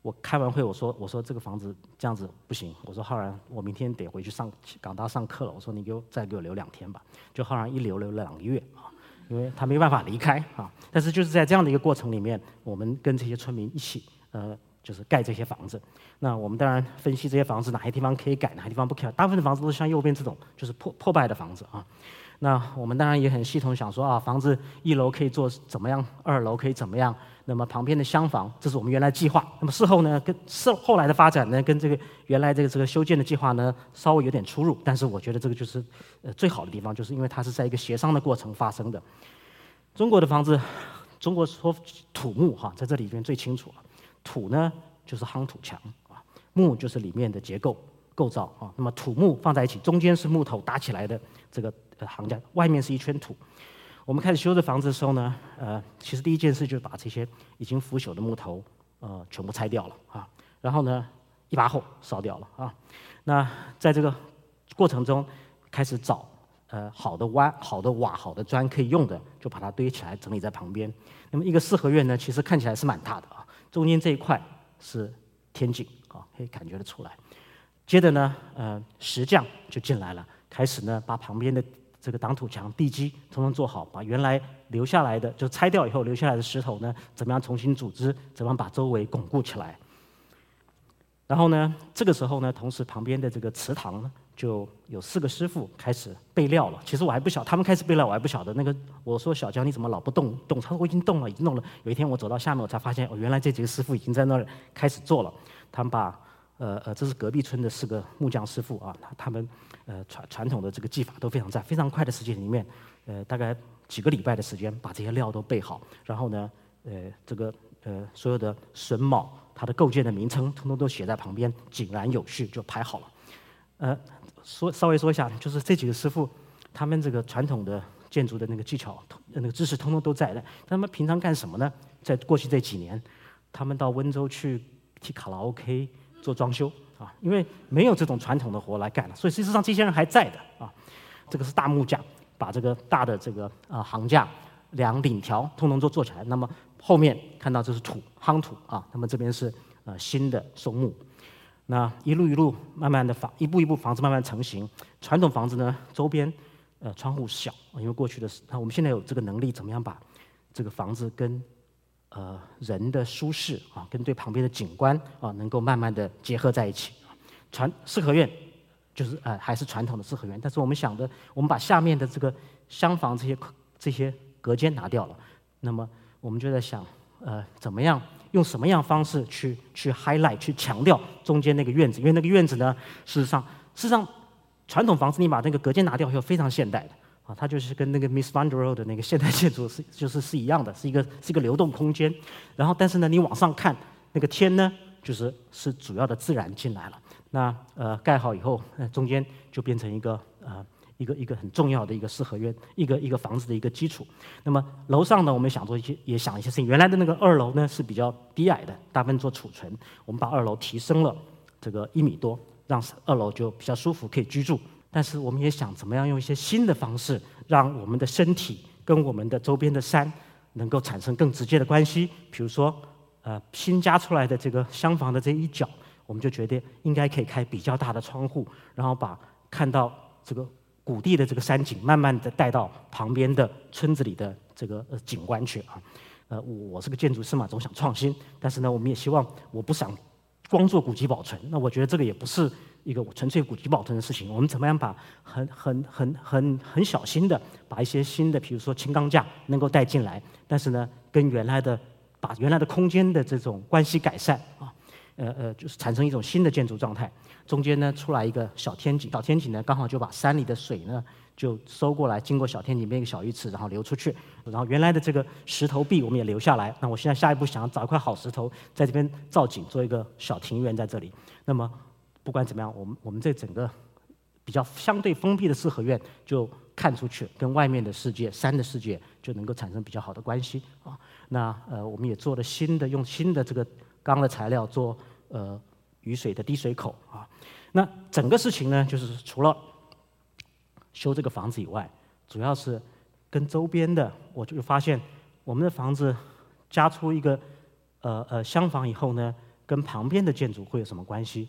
[0.00, 4.50] 我开完会我说我说这个房子这样子不行，我说浩然我明天得回去上
[4.80, 7.02] 港大上课了，我说你给我再给我留两天吧。
[7.34, 8.86] 就浩然一留留了两个月啊，
[9.28, 10.72] 因为他没办法离开啊。
[10.92, 14.56] 但是就是在这样的一个过程里面，我们跟这些村民一起呃。
[14.86, 15.82] 就是盖这些房子，
[16.20, 19.12] 那我们当然分析这些房子哪些地方可以改，哪些地方不可以。
[19.16, 21.84] 大部分的房子都是像右边这种，就是破破败的房子啊。
[22.38, 27.12] 那我们当然也很系统想说啊，房子一楼可以做怎么样，二楼可以怎么样。
[27.46, 29.44] 那么旁边的厢房，这是我们原来计划。
[29.58, 34.78] 那么事后呢，跟事后来的发展呢，跟这个原来这个这个修建的计划呢，稍微有点出入。
[34.84, 35.84] 但是我觉得这个就是
[36.22, 39.02] 呃最好的地方，就是因为它是在一个协商的过程发生的。
[39.96, 40.60] 中国的房子，
[41.18, 41.74] 中国说
[42.12, 43.82] 土木哈，在这里边最清楚了。
[44.26, 44.72] 土呢
[45.04, 46.20] 就是夯土墙啊，
[46.52, 47.80] 木就是里面的结构
[48.12, 48.74] 构造啊。
[48.76, 51.18] 那么土木放在一起，中间是木头搭起来的
[51.52, 51.72] 这个
[52.04, 53.36] 行架，外面是一圈土。
[54.04, 57.26] 我们开始修这房子的时候呢，呃，其实第一件事就是把这些
[57.58, 58.62] 已经腐朽的木头
[59.00, 60.28] 呃全部拆掉了啊，
[60.60, 61.06] 然后呢
[61.48, 62.74] 一把火烧掉了啊。
[63.24, 64.12] 那在这个
[64.74, 65.24] 过程中
[65.70, 66.28] 开始找
[66.68, 70.92] 呃好的瓦、好的瓦、好的砖可以用的，就把它堆起来整理在旁边。
[71.30, 73.45] 那么一个四合院呢，其实看起来是蛮大的啊。
[73.70, 74.40] 中间这一块
[74.80, 75.12] 是
[75.52, 77.12] 天井啊，可以感觉得出来。
[77.86, 81.62] 接着呢，呃，石匠就进来了，开始呢把旁边的
[82.00, 89.78] 这个挡土墙、地基统统做好，把原来留下来的就拆掉以后留下来的石头呢，怎么样重新组织，怎么样把周围巩固起来。
[91.26, 94.10] 然后呢，这个时候呢，同时旁边的这个祠堂呢。
[94.36, 96.78] 就有四个师傅开始备料了。
[96.84, 98.52] 其实我还不晓，他们开始备料，我还不晓得。
[98.52, 100.60] 那个我说小江你怎么老不动动？
[100.60, 101.62] 他说我已经动了，已经动了。
[101.84, 105.32] 有一天我走到下面，我才发现哦，原来这几个师傅已经在那儿开始做了。
[105.72, 106.20] 他们把
[106.58, 109.48] 呃呃，这是隔壁村的四个木匠师傅啊，他们
[109.86, 112.64] 呃传传统的这个技法都非常在，非常快的时间里面，
[113.06, 113.56] 呃大概
[113.88, 115.80] 几个礼拜的时间把这些料都备好。
[116.04, 116.50] 然后呢，
[116.84, 116.92] 呃
[117.24, 117.52] 这个
[117.84, 123.06] 呃，所有的榫卯，它的构件的名称，通通都写在旁边，井然有序就排好了。
[123.78, 123.98] 呃，
[124.46, 126.28] 说稍微说一下，就是这几个师傅，
[126.72, 130.42] 他们这个传统的建筑的那个技巧、那个知识，通通都在的。
[130.64, 131.70] 他们平常干什么呢？
[132.00, 133.02] 在过去这几年，
[133.52, 134.64] 他们到温州去
[135.00, 135.88] 替卡拉 OK、
[136.22, 140.72] 做装修啊，因为没有这种传统的活来干了，所以事实上这些人还在的啊。
[141.28, 142.00] 这个是大木架，
[142.38, 144.28] 把这个大的这个啊行架、
[144.70, 146.22] 梁领条通通都做起来。
[146.22, 146.48] 那么
[146.80, 149.52] 后面看到这是土夯土啊，那么这边是
[149.84, 150.94] 呃新的松木。
[151.66, 154.68] 那一路一路慢慢的房，一步一步房子慢慢成型。
[155.00, 156.32] 传统房子呢，周边
[156.78, 160.00] 呃窗户小，因为过去的那我们现在有这个能力，怎么样把
[160.54, 161.42] 这个房子跟
[162.10, 166.92] 呃人的舒适啊，跟对旁边的景观啊，能够慢慢的结合在一起。
[167.50, 168.30] 传四合院
[168.94, 172.32] 就是呃还是传统的四合院，但是我们想的，我们把下面的这个
[172.68, 173.36] 厢房这些
[173.76, 175.16] 这些隔间拿掉了，
[175.58, 175.88] 那么
[176.20, 176.86] 我们就在想，
[177.24, 178.00] 呃怎么样？
[178.32, 182.00] 用什么样方式去去 highlight 去强调中间那个院子？
[182.00, 183.40] 因为那个院子呢，事实上，
[183.74, 184.06] 事实上，
[184.68, 186.90] 传统房子你把那个隔间拿掉以后，非常现代的
[187.24, 192.12] 啊，它就是跟那个 Miss Van der Rohe 的那个现代建筑 是就是是一样的，是一个是一个流动空间。
[192.56, 193.74] 然后，但是呢，你往上看
[194.12, 196.98] 那个天呢，就是是主要的自然进来了。
[197.30, 198.60] 那呃盖好以后，
[198.92, 200.64] 中间就变成一个呃。
[200.98, 204.06] 一个一个很重要的一个四合院，一个一个房子的一个基础。
[204.42, 206.66] 那么楼上呢，我们想做一些，也想一些事情。
[206.66, 209.70] 原来的那个二楼呢是比较低矮的，大部分做储存。
[210.04, 211.14] 我们把二楼提升了
[211.60, 214.58] 这个一米多，让二楼就比较舒服，可以居住。
[214.90, 220.10] 但是我们也想怎么样用一些新的方式，让我们的身体跟我们的周边的山
[220.54, 222.08] 能够产生更直接的关系。
[222.30, 222.74] 比如说，
[223.20, 225.68] 呃，新加出来的这个厢房的这一角，
[226.06, 229.18] 我们就觉得应该可以开比较大的窗户，然后把
[229.50, 229.92] 看到
[230.24, 230.48] 这个。
[230.86, 235.82] 谷地的这个山景，慢慢的带到旁边的村子里的这个景观去啊。
[236.28, 239.92] 呃，我是个建筑师嘛，总想创新，但是呢，我们也希望我不想
[240.48, 241.40] 光做古迹保存。
[241.50, 242.48] 那我觉得这个也不是
[242.84, 244.32] 一个纯粹古迹保存的事情。
[244.32, 244.94] 我们怎么样把
[245.24, 251.76] 很很很很很小心的把一些新的，比如说轻钢架能够带进来，但是呢，跟原来的
[252.20, 254.72] 把原来的空间的这种关系改善啊。
[255.16, 257.10] 呃呃，就是产生一种新的建筑状态。
[257.46, 261.02] 中间呢出来一个小天井，小天井呢刚好就把山里的水呢
[261.36, 264.14] 就收过来，经过小天井变一个小鱼池，然后流出去。
[264.44, 266.74] 然后原来的这个石头壁我们也留下来。
[266.80, 271.12] 那我现在下一步想要找一块好石头，在这边造景，做一个小庭园在这里。
[271.44, 271.70] 那么
[272.22, 273.70] 不管怎么样，我们我们这整个
[274.44, 280.98] 比较相对封闭的四合院，就看出去跟外面的世界、山的世界就能够产生比较好的关系啊。
[281.28, 283.66] 那呃，我们也做了新的，用新的这个。
[284.06, 284.96] 钢的材料做
[285.30, 285.60] 呃
[286.02, 287.28] 雨水的滴水口啊，
[287.72, 289.56] 那整个事情呢，就是除了
[290.92, 291.90] 修这个房子以外，
[292.28, 292.80] 主要是
[293.28, 295.00] 跟周边的，我就发现
[295.42, 296.14] 我们的房子
[296.70, 297.36] 加出一个
[298.02, 299.34] 呃呃厢房以后呢，
[299.66, 301.48] 跟旁边的建筑会有什么关系？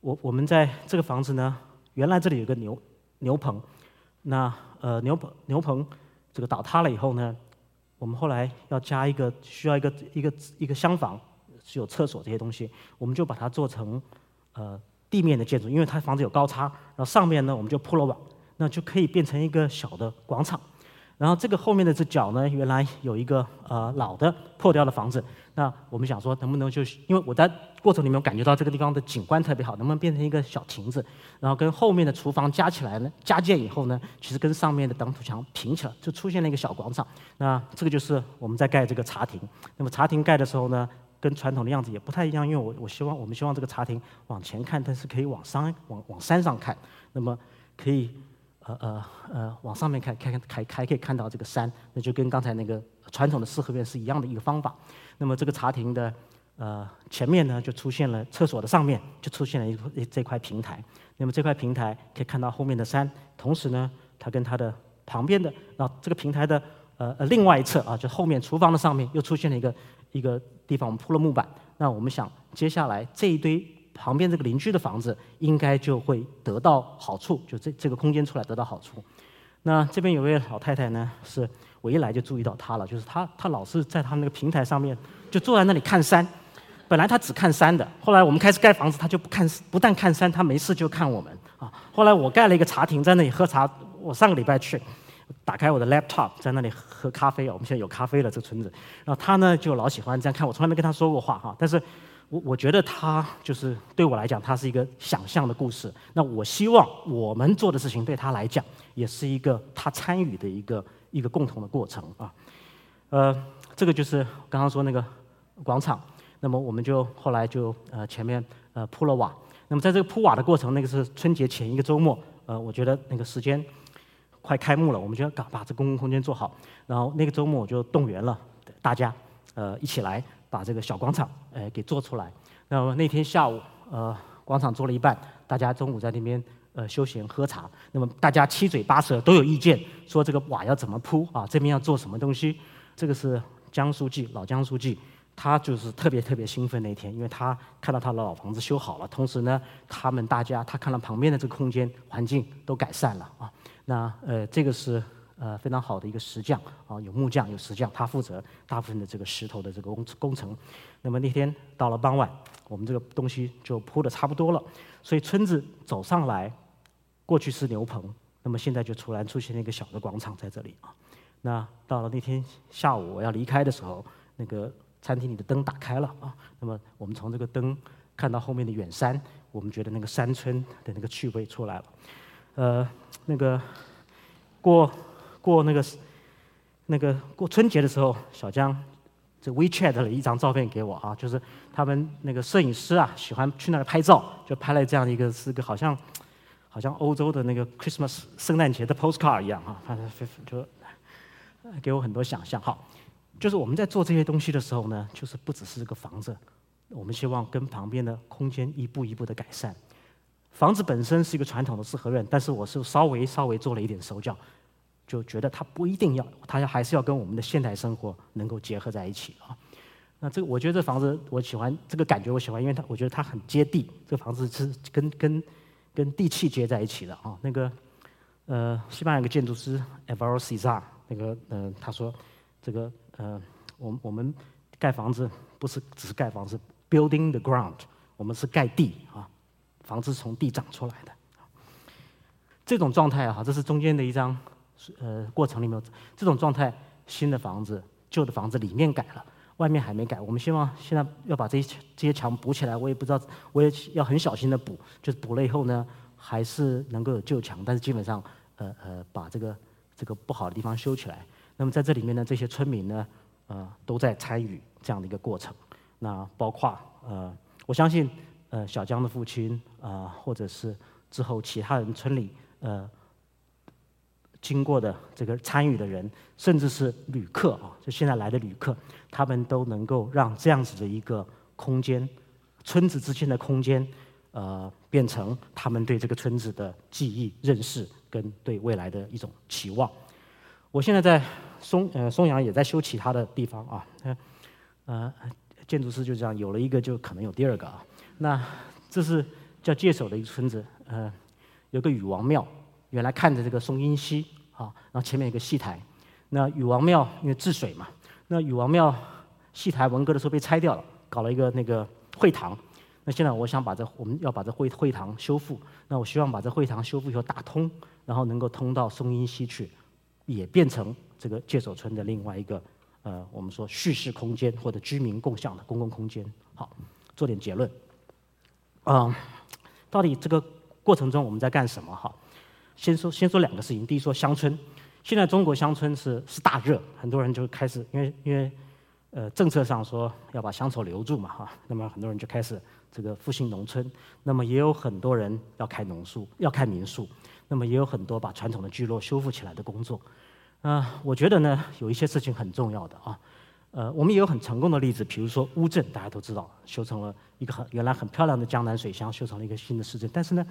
[0.00, 1.58] 我我们在这个房子呢，
[1.94, 2.80] 原来这里有个牛
[3.18, 3.60] 牛棚，
[4.22, 5.84] 那呃牛棚牛棚
[6.32, 7.36] 这个倒塌了以后呢，
[7.98, 11.20] 我们后来要加一个需要一个一个一个厢房。
[11.66, 14.00] 是有厕所这些东西，我们就把它做成
[14.54, 18.16] 呃地面的建筑，因为它房子有高差，然后上面呢我们就铺了网，
[18.56, 20.60] 那就可以变成一个小的广场。
[21.18, 25.24] 然后这个后面的这角呢，原来有一个呃老的破掉的房子，
[25.54, 27.50] 那我们想说能不能就是因为我在
[27.82, 31.02] 过程里面感觉到这个地方的景观特别好，能不能变成一个小亭子，
[31.40, 33.10] 然后跟后面的厨房加起来呢？
[33.24, 37.06] 加建以后呢，其实跟上面的挡土墙平起来，就出现了一个小广场。
[37.38, 39.40] 那这个就是我们在盖这个茶亭。
[39.78, 40.86] 那么茶亭盖的时候呢？
[41.20, 46.76] 跟传统的样子也不太一样，因为我我希望我们希望这个茶亭往前看，但是可以往山往往山上看，
[47.12, 47.36] 那么
[47.76, 48.10] 可以
[48.60, 54.74] 呃呃呃往上面看，看看还还可以看到这个山，那就跟刚才那个传统的四合院是一样的一个方法。
[55.18, 56.12] 那么这个茶亭的
[56.56, 60.82] 呃前面呢就出现了厕所的上面就出现了一这块平台，
[61.16, 64.72] 那么这块平台可以看到后面的山，同时呢它跟它的
[65.06, 66.62] 旁边的那这个平台的
[66.98, 69.74] 呃呃另外一侧啊就后面厨房的上面又出现了一个。
[70.12, 71.46] 一个地方我们铺了木板，
[71.78, 73.64] 那我们想接下来这一堆
[73.94, 79.02] 旁边这个邻居的房子应该就会得到好处，就这这个空间出来得到好处。
[79.62, 81.48] 那这边有位老太太呢，是
[81.80, 84.96] 我一来就注意到她了，就是她她老是在她那个平台上面
[85.30, 86.26] 就坐在那里看山。
[86.88, 91.72] 本来她只看山的，后来我们开始盖房子，她就不看不但看山，她没事就看我们啊。
[91.92, 93.68] 后来我盖了一个茶亭在那里喝茶，
[94.00, 94.80] 我上个礼拜去。
[95.44, 97.52] 打开我的 laptop，在那里喝咖啡哦。
[97.52, 98.72] 我们现在有咖啡了，这个村子。
[99.04, 101.54] 然后他呢，就老喜欢这样看我，从来没跟他说过话哈。
[101.58, 101.80] 但是，
[102.28, 105.92] 我我觉得他就是对我来讲，他是一个想象的故事。
[106.12, 112.32] 那我希望我们做的事情对他来讲，也是一个他参与的一个一个共同的过程啊。
[113.10, 115.04] 呃，这个就是刚刚说那个
[115.62, 116.00] 广场。
[116.38, 119.34] 那么我们就后来就呃前面呃铺了瓦。
[119.68, 123.64] 那么在这个铺瓦的过程，那个是春节前一个周末，呃，我觉得那个时间
[124.46, 126.54] 快开幕了，我们就要把把这公共空间做好。
[126.86, 128.38] 然后那个周末我就动员了
[128.80, 129.12] 大家，
[129.54, 132.30] 呃，一起来把这个小广场呃给做出来。
[132.68, 136.42] 那么那天下午，呃，广场做了一半，大家中午在那边
[136.74, 137.68] 呃休闲喝茶。
[137.90, 141.44] 那么大家七嘴八舌都有意见，说这个瓦要怎么铺啊？
[141.48, 142.56] 这边要做什么东西？
[142.94, 144.96] 这个是江书记，老江书记。
[145.38, 153.52] 他就是特别特别兴奋那天，因为他看到他的老房子修好了，同时呢，他们大家他看到旁边的这个空间环境都改善了啊。
[153.86, 155.02] 那呃，这个是
[155.38, 160.54] 呃非常好的一个石匠啊，有木匠有石匠，他负责大部分的这个石头的这个工工程。
[161.00, 162.30] 那么那天到了傍晚，
[162.68, 164.62] 我们这个东西就铺的差不多了，
[165.02, 166.52] 所以村子走上来，
[167.24, 170.94] 过去是牛棚，那么现在就突然出现了一个小的广场在这里啊。
[171.40, 174.04] 那到了那天下午我要离开的时候，
[174.36, 174.70] 那个。
[175.02, 177.76] 餐厅里的灯打开了啊，那么我们从这个灯
[178.16, 179.20] 看到后面的远山，
[179.52, 181.84] 我们觉得那个山村的那个趣味出来了。
[182.56, 182.86] 呃，
[183.26, 183.60] 那个
[184.60, 184.90] 过
[185.40, 185.84] 过那个
[186.86, 188.76] 那个过春节的时候，小江
[189.40, 191.40] 这 WeChat 了一张照片给我啊，就是
[191.72, 195.96] 他们那个摄影师啊喜欢去那儿拍照，就拍了这样一个是个好像
[196.68, 200.66] 好像欧洲的那个 Christmas 圣诞节的 postcard 一样啊，反正就
[201.80, 202.60] 给我很多想象。
[202.60, 202.84] 好。
[203.38, 206.34] 就是我们在做这些东西的时候呢，就是不只是这个房子，
[206.88, 209.76] 我们希望跟旁边的空间一步一步的改善。
[210.56, 214.34] 房子本身是一个传统的四合院，但是我是稍微稍微做了一点手脚，
[215.06, 219.54] 就觉得它不一定要，它还是要跟我们的现代生活能够结合在一起啊。
[220.18, 225.42] 那这个我觉得这房子我喜欢，这个感觉我喜欢，因为它我觉得它很接地，这房子是跟跟
[225.94, 227.36] 跟地气接在一起的啊。
[227.42, 227.70] 那个
[228.46, 229.74] 呃，西班牙一个建筑师
[230.06, 232.12] e v a r c i z a 那个呃，他说
[232.62, 232.90] 这个。
[233.18, 233.40] 呃，
[233.78, 234.34] 我我们
[234.78, 237.78] 盖房子不是只是盖房子，building the ground，
[238.18, 239.26] 我们是盖地啊，
[239.86, 241.12] 房子从地长出来的。
[242.66, 244.36] 这种状态啊，这是中间的一张
[244.98, 245.80] 呃过程里面，
[246.16, 246.70] 这种状态，
[247.06, 249.24] 新的房子、旧的房子里面改了，
[249.58, 250.20] 外面还没改。
[250.20, 253.20] 我们希望现在要把这些这些墙补起来，我也不知道，
[253.52, 258.20] 我也要很小心的补，就是补了以后呢，还是能够有旧墙，但是基本上
[258.56, 259.56] 呃呃把这个
[259.96, 261.24] 这个不好的地方修起来。
[261.56, 263.06] 那么在这里面呢，这些村民呢，
[263.46, 265.54] 呃，都在参与这样的一个过程。
[266.00, 266.76] 那包括
[267.08, 267.32] 呃，
[267.64, 268.10] 我相信
[268.50, 270.74] 呃，小江的父亲啊，或者是
[271.10, 272.30] 之后其他人村里
[272.60, 272.88] 呃
[274.40, 278.76] 经过的这个参与的人，甚至是旅客啊，就现在来的旅客，
[279.10, 282.08] 他们都能够让这样子的一个空间，
[282.62, 283.86] 村子之间的空间，
[284.30, 289.90] 呃，变成他们对这个村子的记忆、认识跟对未来的一种期望。
[290.70, 291.20] 我现在在
[291.58, 293.86] 松呃松阳也在修其他的地方啊，
[294.84, 295.12] 呃
[295.66, 297.84] 建筑师就这样有了一个就可能有第二个啊。
[298.18, 298.42] 那
[298.88, 299.24] 这是
[299.62, 301.12] 叫界首的一个村子，呃
[301.70, 302.46] 有个禹王庙，
[302.90, 305.80] 原来看着这个松阴溪啊，然后前面有个戏台。
[306.28, 307.88] 那禹王庙因为治水嘛，
[308.28, 308.94] 那禹王庙
[309.52, 312.56] 戏台文革的时候被拆掉了，搞了一个那个会堂。
[313.04, 317.70] 那现在我想把这我们要把这会会堂修复，那我希望把这会堂修复以后打通，
[318.04, 319.70] 然后能够通到松阴溪去。
[320.24, 322.60] 也变成这个界首村的另外一个
[323.02, 326.24] 呃，我们说叙事空间或者居民共享的公共空间。
[326.56, 326.68] 好，
[327.14, 327.70] 做点结论。
[328.86, 329.14] 嗯，
[329.90, 330.42] 到底这个
[330.82, 331.94] 过程中我们在干什么？
[331.94, 332.12] 哈，
[332.74, 333.86] 先说先说两个事情。
[333.86, 334.58] 第一，说乡村，
[335.04, 338.50] 现在中国乡村是是大热，很多人就开始因为因为
[339.10, 343.90] 呃政策上说要把乡愁留住嘛，哈，那么很多人就开始这个复兴农村。
[344.22, 347.08] 那么也有很多人要开农宿，要开民宿。
[347.48, 350.00] 那么也有很多把传统的聚落修复起来的工作，
[350.62, 353.16] 啊，我觉得呢，有一些事情很重要的啊，
[353.76, 360.08] 呃，我们也有很成功的例子，比如说乌镇，大家都知道，修成了一个很原来很漂亮的江南水乡，修成了一个新的市镇。
[360.10, 360.46] 但是呢，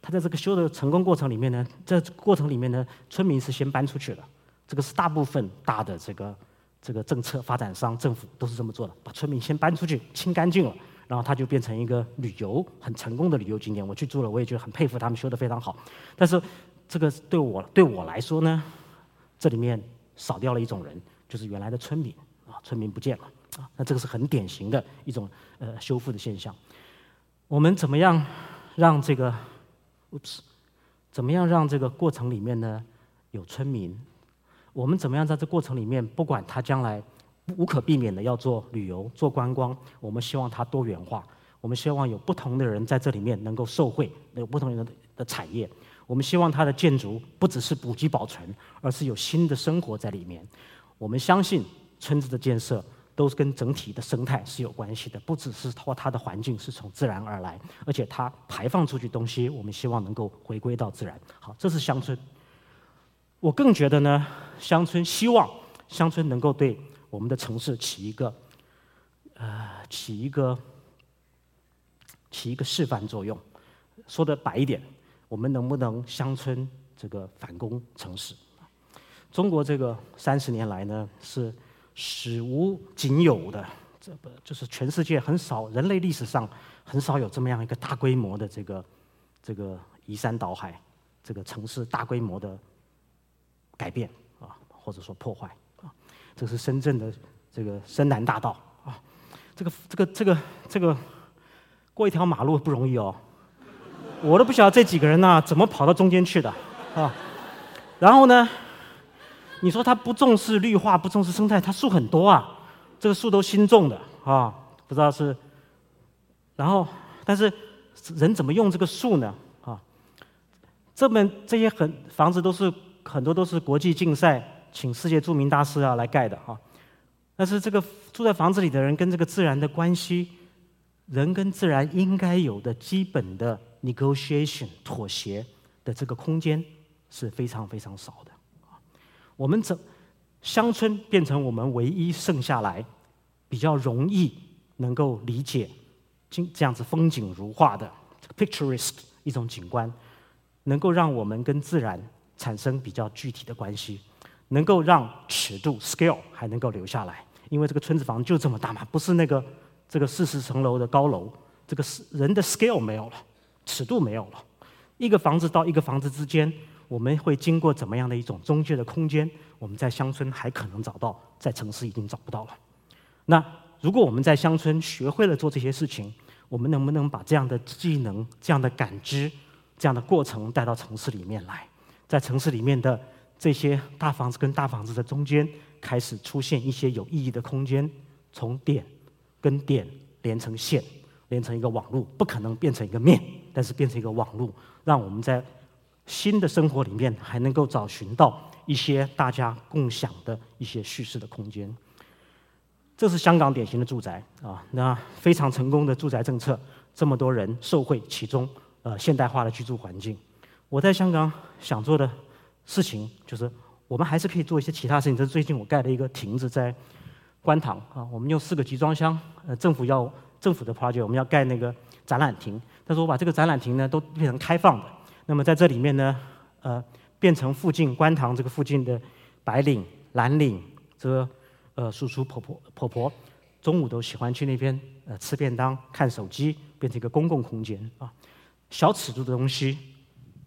[0.00, 4.24] 它在这个修的成功过程里面呢，在过程里面呢，村民是先搬出去了，
[4.66, 6.34] 这个是大部分大的这个
[6.80, 10.74] 这个政策发展商政府都是这么做的，把村民先搬出去，清干净了。
[11.06, 15.76] 然后它就变成一个旅游很成功的旅游景点，我去住了，我也觉得很佩服他们修得非常好。
[16.16, 16.40] 但是
[16.88, 18.62] 这个对我对我来说呢，
[19.38, 19.78] 这里面
[20.16, 22.14] 少掉了一种人，就是原来的村民，
[22.62, 23.24] 村民不见了
[23.58, 23.68] 啊。
[23.76, 26.54] 那这个是很典型的一种呃修复的现象。
[27.48, 28.24] 我们怎么样
[28.76, 29.34] 让这个
[30.12, 30.38] ，oops，
[31.10, 32.84] 怎么样让这个过程里面呢
[33.30, 33.98] 有村民？
[34.72, 37.02] 我们怎么样在这过程里面，不管他将来。
[37.56, 41.26] 无可避免的要做旅游、做观光，我们希望他多元化。
[41.60, 44.86] 我们希望有不同的人在这里面能够受惠，有不同人
[45.16, 45.68] 的产业。
[46.06, 50.46] 我们希望它的建筑不只是古迹保存，而是有新的生活在里面。
[50.96, 51.64] 我们相信
[52.00, 52.84] 村子的建设
[53.14, 61.20] 都是跟整体的生态是有关系的，不只是它它的环境是从自然而来，而且它排放出去东西，我们希望能够回归到自然。
[61.38, 62.18] 好，这是乡村。
[63.38, 64.26] 我更觉得呢，
[64.58, 65.48] 乡村希望
[65.88, 66.78] 乡村能够对
[67.10, 68.34] 我们的城市起一个，
[69.34, 70.58] 呃，起一个
[72.30, 73.38] 起一个示范作用。
[74.06, 74.82] 说的白一点，
[75.28, 78.34] 我们能不能乡村这个反攻城市？
[79.30, 81.54] 中国这个三十年来呢，是
[81.94, 83.64] 史无仅有的，
[84.00, 86.48] 这个就是全世界很少，人类历史上
[86.84, 88.84] 很少有这么样一个大规模的这个
[89.42, 90.80] 这个移山倒海，
[91.22, 92.58] 这个城市大规模的
[93.76, 94.08] 改变
[94.40, 95.48] 啊，或者说破坏
[95.82, 95.92] 啊，
[96.34, 97.12] 这是深圳的
[97.52, 98.98] 这个深南大道啊，
[99.54, 100.38] 这个这个这个
[100.68, 100.96] 这个
[101.92, 103.14] 过一条马路不容易哦，
[104.22, 106.52] 我都不晓得这几个人呢怎么跑到中间去的
[106.94, 107.12] 啊，
[107.98, 108.48] 然后呢？
[109.60, 112.58] 你说他不重视绿化，不重视生态，他树很多啊，
[112.98, 114.54] 这个树都新种的啊，
[114.88, 115.36] 不知道是。
[116.56, 116.86] 然后，
[117.24, 117.52] 但是
[118.16, 119.34] 人怎么用这个树呢？
[119.62, 119.80] 啊，
[120.94, 126.58] 这边这些很房子都是很多都是国际竞赛，请世界著名大师啊来盖的啊。
[127.36, 127.82] 但是这个
[128.12, 130.28] 住在房子里的人跟这个自然的关系，
[131.06, 135.44] 人跟自然应该有的基本的 negotiation 妥协
[135.84, 136.62] 的这个空间
[137.10, 138.30] 是非常非常少的。
[139.40, 139.78] 我们整
[140.42, 142.84] 乡村变成我们唯一剩下来
[143.48, 144.30] 比较容易
[144.76, 145.66] 能够理解，
[146.28, 147.90] 这这样子风景如画的
[148.36, 149.90] picturesque 一种景观，
[150.64, 151.98] 能够让我们跟自然
[152.36, 154.02] 产生比较具体的关系，
[154.48, 157.24] 能够让尺度 scale 还能够留下来。
[157.48, 159.42] 因为这个村子房就这么大嘛，不是那个
[159.88, 161.32] 这个四十层楼的高楼，
[161.66, 163.14] 这个是人的 scale 没有了，
[163.64, 164.44] 尺度没有了，
[164.98, 166.52] 一个房子到一个房子之间。
[166.90, 169.30] 我们会经过怎么样的一种中介的空间？
[169.60, 172.50] 我们在乡村还可能找到，在城市已经找不到了。
[173.26, 173.40] 那
[173.80, 176.12] 如果我们在乡村学会了做这些事情，
[176.48, 179.30] 我们能不能把这样的技能、这样的感知、
[179.78, 181.64] 这样的过程带到城市里面来？
[182.08, 183.00] 在城市里面的
[183.38, 185.48] 这些大房子跟大房子的中间，
[185.80, 187.88] 开始出现一些有意义的空间，
[188.32, 188.84] 从点
[189.40, 189.86] 跟点
[190.22, 190.82] 连成线，
[191.28, 193.22] 连成一个网络，不可能变成一个面，
[193.52, 195.40] 但是变成一个网络，让我们在。
[196.10, 198.36] 新的生活里面还能够找寻到
[198.66, 201.72] 一些大家共享的一些叙事的空间。
[202.96, 206.58] 这是香港典型的住宅啊，那非常成功的住宅政策，
[206.92, 208.46] 这么多人受惠其中，
[208.82, 210.18] 呃，现代化的居住环境。
[210.68, 212.10] 我在香港想做的
[212.66, 213.48] 事情，就是
[213.86, 215.16] 我们还是可以做一些其他事情。
[215.16, 216.74] 这是最近我盖了一个亭子在
[217.40, 221.72] 观塘啊，我们用四个集装箱，呃，政府要政府的 project，我们要盖那个
[222.04, 222.60] 展览亭。
[222.84, 224.84] 但是我把这个展览亭呢都变成开放的。
[225.30, 226.16] 那么在这里面呢，
[226.60, 226.82] 呃，
[227.20, 229.00] 变成附近观塘这个附近的
[229.44, 230.60] 白领、蓝领，
[230.98, 231.28] 这个
[231.76, 233.12] 呃叔叔婆婆婆婆，
[233.62, 234.76] 中午都喜欢去那边
[235.06, 238.12] 呃吃便当、看手机，变成一个公共空间啊。
[238.70, 239.78] 小尺度的东西，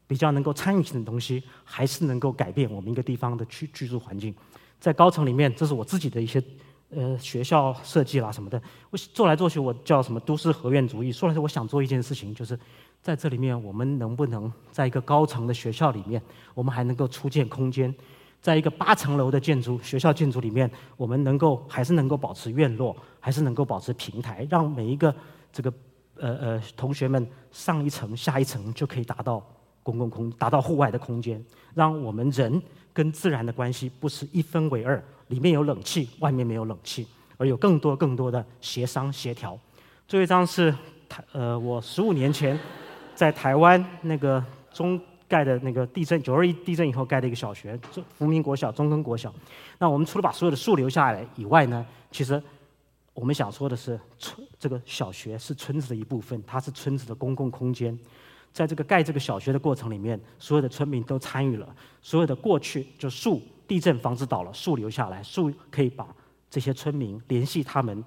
[0.06, 4.36] 比较能够参与性的东西，还是能够改变我们一个地方的居居住环境。
[4.82, 6.44] 在高层里面，这是我自己的一些
[6.96, 11.12] 呃学校设计啦什么的，我做来做去，我叫什么都市合院主义。
[11.12, 12.58] 说来说，我想做一件事情，就是。
[13.04, 16.22] 在这里面，我们能不能在一个高层的学校里面，
[16.54, 17.94] 我们还能够出建空间？
[18.40, 25.14] 在一个八层楼的建筑学校建筑里面，我们能够还是能够保持院落，还是能够保持平台，让每一个
[25.52, 25.74] 这个
[26.16, 29.46] 呃呃同学们上一层下一层就可以达到
[29.84, 32.62] 公共空，达到户外的空间，让我们人
[32.94, 35.04] 跟自然的关系不是一分为二，
[35.34, 37.08] 里面有冷气，外面没有冷气，
[37.38, 39.58] 而有更多更多的协商协调。
[40.08, 40.72] 最后一张是
[41.10, 42.60] 台呃，我十五年前。
[43.16, 47.80] 在台湾那个中盖的那个地震九二一地震以后盖的一个小学，
[48.18, 49.32] 福民国小、中根国小。
[49.78, 52.42] 那我们除了把所有的树留下来以外呢，其实
[53.14, 57.98] 我们想说的是，村这个小学是村子的一部分，它是村子的公共空间。
[58.52, 61.76] 在这个盖这个小学的过程里面，所有的村民都参与了。
[62.02, 66.08] 所有的过去就树地震房子倒了，树留下来，树可以把
[66.50, 68.04] 这些村民联系他们，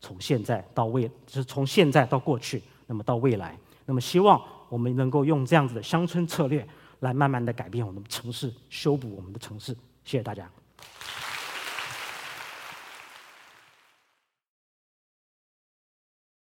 [0.00, 3.58] 从现在到未，就是从现在到过去，那么到未来。
[3.86, 6.66] 那么，希望我们能够用这样子的乡村策略，
[7.00, 9.72] 来慢慢的改变我们的城市，修补我们的城市。
[10.04, 10.48] 谢谢大家。